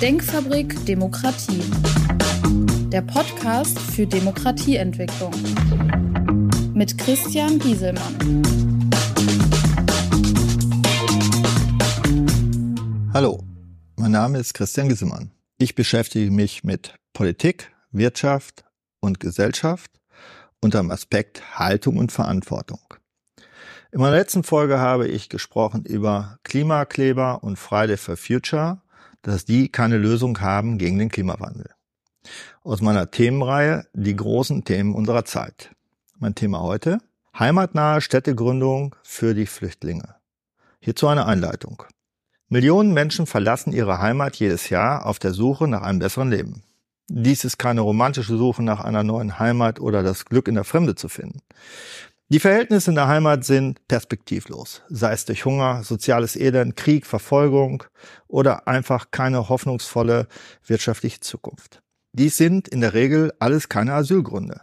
[0.00, 1.62] Denkfabrik Demokratie.
[2.90, 5.32] Der Podcast für Demokratieentwicklung.
[6.72, 8.42] Mit Christian Gieselmann.
[13.12, 13.44] Hallo,
[13.96, 15.32] mein Name ist Christian Gieselmann.
[15.58, 18.64] Ich beschäftige mich mit Politik, Wirtschaft
[19.00, 19.90] und Gesellschaft
[20.62, 22.80] unter dem Aspekt Haltung und Verantwortung.
[23.90, 28.82] In meiner letzten Folge habe ich gesprochen über Klimakleber und Friday for Future,
[29.22, 31.70] dass die keine Lösung haben gegen den Klimawandel.
[32.62, 35.70] Aus meiner Themenreihe Die großen Themen unserer Zeit.
[36.18, 36.98] Mein Thema heute
[37.38, 40.16] Heimatnahe Städtegründung für die Flüchtlinge.
[40.80, 41.82] Hierzu eine Einleitung.
[42.48, 46.62] Millionen Menschen verlassen ihre Heimat jedes Jahr auf der Suche nach einem besseren Leben.
[47.08, 50.94] Dies ist keine romantische Suche nach einer neuen Heimat oder das Glück in der Fremde
[50.94, 51.40] zu finden.
[52.30, 57.84] Die Verhältnisse in der Heimat sind perspektivlos, sei es durch Hunger, soziales Elend, Krieg, Verfolgung
[58.26, 60.28] oder einfach keine hoffnungsvolle
[60.66, 61.82] wirtschaftliche Zukunft.
[62.12, 64.60] Dies sind in der Regel alles keine Asylgründe.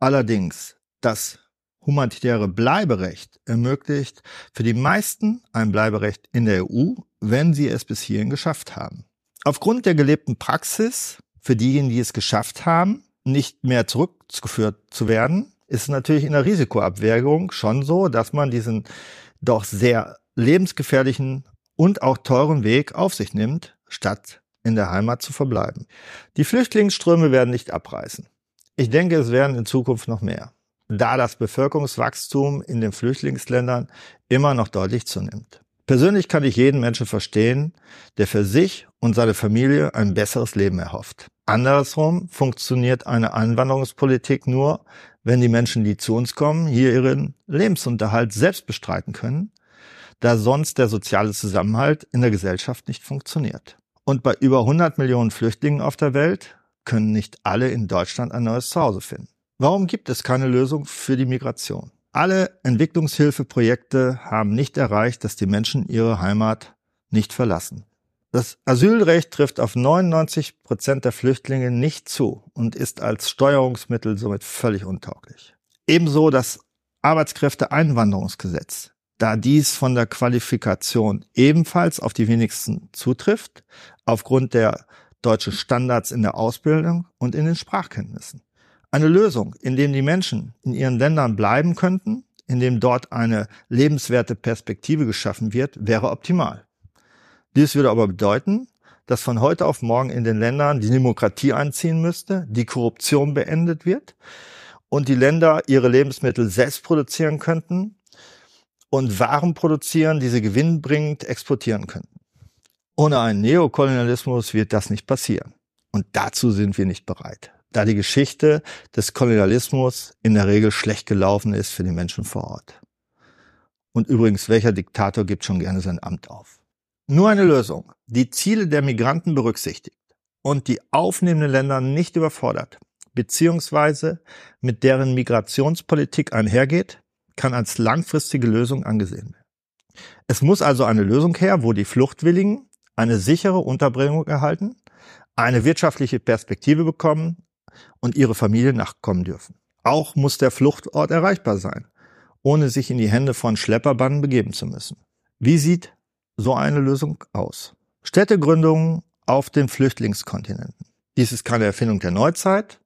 [0.00, 1.38] Allerdings, das
[1.86, 4.22] humanitäre Bleiberecht ermöglicht
[4.52, 9.04] für die meisten ein Bleiberecht in der EU, wenn sie es bis hierhin geschafft haben.
[9.44, 15.52] Aufgrund der gelebten Praxis für diejenigen, die es geschafft haben, nicht mehr zurückgeführt zu werden,
[15.66, 18.84] ist natürlich in der Risikoabwägung schon so, dass man diesen
[19.40, 21.44] doch sehr lebensgefährlichen
[21.76, 25.86] und auch teuren Weg auf sich nimmt, statt in der Heimat zu verbleiben.
[26.36, 28.26] Die Flüchtlingsströme werden nicht abreißen.
[28.76, 30.52] Ich denke, es werden in Zukunft noch mehr,
[30.88, 33.88] da das Bevölkerungswachstum in den Flüchtlingsländern
[34.28, 35.60] immer noch deutlich zunimmt.
[35.86, 37.74] Persönlich kann ich jeden Menschen verstehen,
[38.16, 41.26] der für sich und seine Familie ein besseres Leben erhofft.
[41.44, 44.84] Andersrum funktioniert eine Einwanderungspolitik nur,
[45.24, 49.52] wenn die Menschen, die zu uns kommen, hier ihren Lebensunterhalt selbst bestreiten können,
[50.20, 53.76] da sonst der soziale Zusammenhalt in der Gesellschaft nicht funktioniert.
[54.04, 58.44] Und bei über 100 Millionen Flüchtlingen auf der Welt können nicht alle in Deutschland ein
[58.44, 59.28] neues Zuhause finden.
[59.58, 61.92] Warum gibt es keine Lösung für die Migration?
[62.12, 66.74] Alle Entwicklungshilfeprojekte haben nicht erreicht, dass die Menschen ihre Heimat
[67.10, 67.84] nicht verlassen.
[68.32, 74.42] Das Asylrecht trifft auf 99 Prozent der Flüchtlinge nicht zu und ist als Steuerungsmittel somit
[74.42, 75.54] völlig untauglich.
[75.86, 76.60] Ebenso das
[77.02, 83.64] Arbeitskräfteeinwanderungsgesetz, da dies von der Qualifikation ebenfalls auf die wenigsten zutrifft,
[84.06, 84.86] aufgrund der
[85.20, 88.40] deutschen Standards in der Ausbildung und in den Sprachkenntnissen.
[88.90, 93.46] Eine Lösung, in dem die Menschen in ihren Ländern bleiben könnten, in dem dort eine
[93.68, 96.66] lebenswerte Perspektive geschaffen wird, wäre optimal.
[97.56, 98.68] Dies würde aber bedeuten,
[99.06, 103.84] dass von heute auf morgen in den Ländern die Demokratie einziehen müsste, die Korruption beendet
[103.84, 104.14] wird
[104.88, 107.96] und die Länder ihre Lebensmittel selbst produzieren könnten
[108.90, 112.20] und Waren produzieren, die sie gewinnbringend exportieren könnten.
[112.96, 115.54] Ohne einen Neokolonialismus wird das nicht passieren.
[115.90, 118.62] Und dazu sind wir nicht bereit da die Geschichte
[118.94, 122.80] des Kolonialismus in der Regel schlecht gelaufen ist für die Menschen vor Ort.
[123.92, 126.61] Und übrigens, welcher Diktator gibt schon gerne sein Amt auf?
[127.08, 129.98] Nur eine Lösung, die Ziele der Migranten berücksichtigt
[130.42, 132.78] und die aufnehmenden Länder nicht überfordert,
[133.14, 134.22] beziehungsweise
[134.60, 137.02] mit deren Migrationspolitik einhergeht,
[137.36, 139.44] kann als langfristige Lösung angesehen werden.
[140.26, 144.76] Es muss also eine Lösung her, wo die Fluchtwilligen eine sichere Unterbringung erhalten,
[145.34, 147.44] eine wirtschaftliche Perspektive bekommen
[148.00, 149.56] und ihre Familie nachkommen dürfen.
[149.82, 151.88] Auch muss der Fluchtort erreichbar sein,
[152.42, 154.98] ohne sich in die Hände von Schlepperbanden begeben zu müssen.
[155.38, 155.92] Wie sieht
[156.42, 157.74] so eine Lösung aus?
[158.02, 160.86] Städtegründungen auf den Flüchtlingskontinenten.
[161.16, 162.80] Dies ist keine Erfindung der Neuzeit.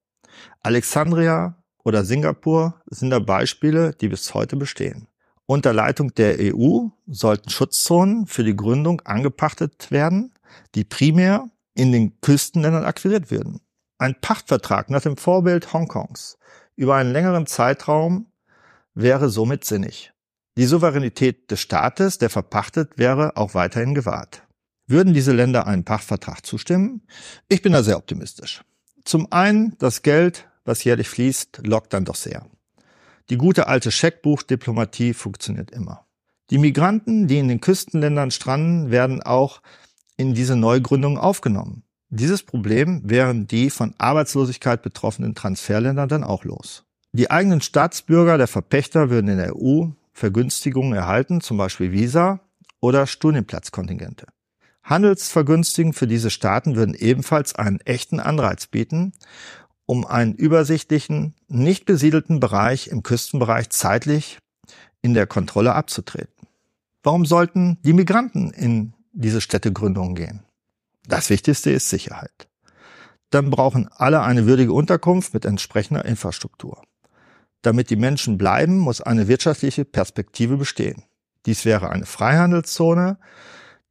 [0.63, 5.09] Alexandria oder Singapur sind da Beispiele, die bis heute bestehen.
[5.47, 10.35] Unter Leitung der EU sollten Schutzzonen für die Gründung angepachtet werden,
[10.75, 13.61] die primär in den Küstenländern akquiriert werden.
[13.99, 16.37] Ein Pachtvertrag nach dem Vorbild Hongkongs
[16.75, 18.27] über einen längeren Zeitraum
[18.95, 20.13] wäre somit sinnig.
[20.59, 24.43] Die Souveränität des Staates, der verpachtet, wäre auch weiterhin gewahrt.
[24.87, 27.03] Würden diese Länder einen Pachtvertrag zustimmen?
[27.49, 28.63] Ich bin da sehr optimistisch.
[29.05, 32.47] Zum einen, das Geld, was jährlich fließt, lockt dann doch sehr.
[33.29, 36.07] Die gute alte Scheckbuchdiplomatie funktioniert immer.
[36.49, 39.61] Die Migranten, die in den Küstenländern stranden, werden auch
[40.17, 41.83] in diese Neugründung aufgenommen.
[42.09, 46.85] Dieses Problem wären die von Arbeitslosigkeit betroffenen Transferländer dann auch los.
[47.13, 52.41] Die eigenen Staatsbürger der Verpächter würden in der EU Vergünstigungen erhalten, zum Beispiel Visa
[52.81, 54.27] oder Studienplatzkontingente.
[54.83, 59.13] Handelsvergünstigungen für diese Staaten würden ebenfalls einen echten Anreiz bieten,
[59.85, 64.39] um einen übersichtlichen, nicht besiedelten Bereich im Küstenbereich zeitlich
[65.03, 66.47] in der Kontrolle abzutreten.
[67.03, 70.43] Warum sollten die Migranten in diese Städtegründungen gehen?
[71.07, 72.49] Das Wichtigste ist Sicherheit.
[73.29, 76.83] Dann brauchen alle eine würdige Unterkunft mit entsprechender Infrastruktur.
[77.63, 81.03] Damit die Menschen bleiben, muss eine wirtschaftliche Perspektive bestehen.
[81.47, 83.19] Dies wäre eine Freihandelszone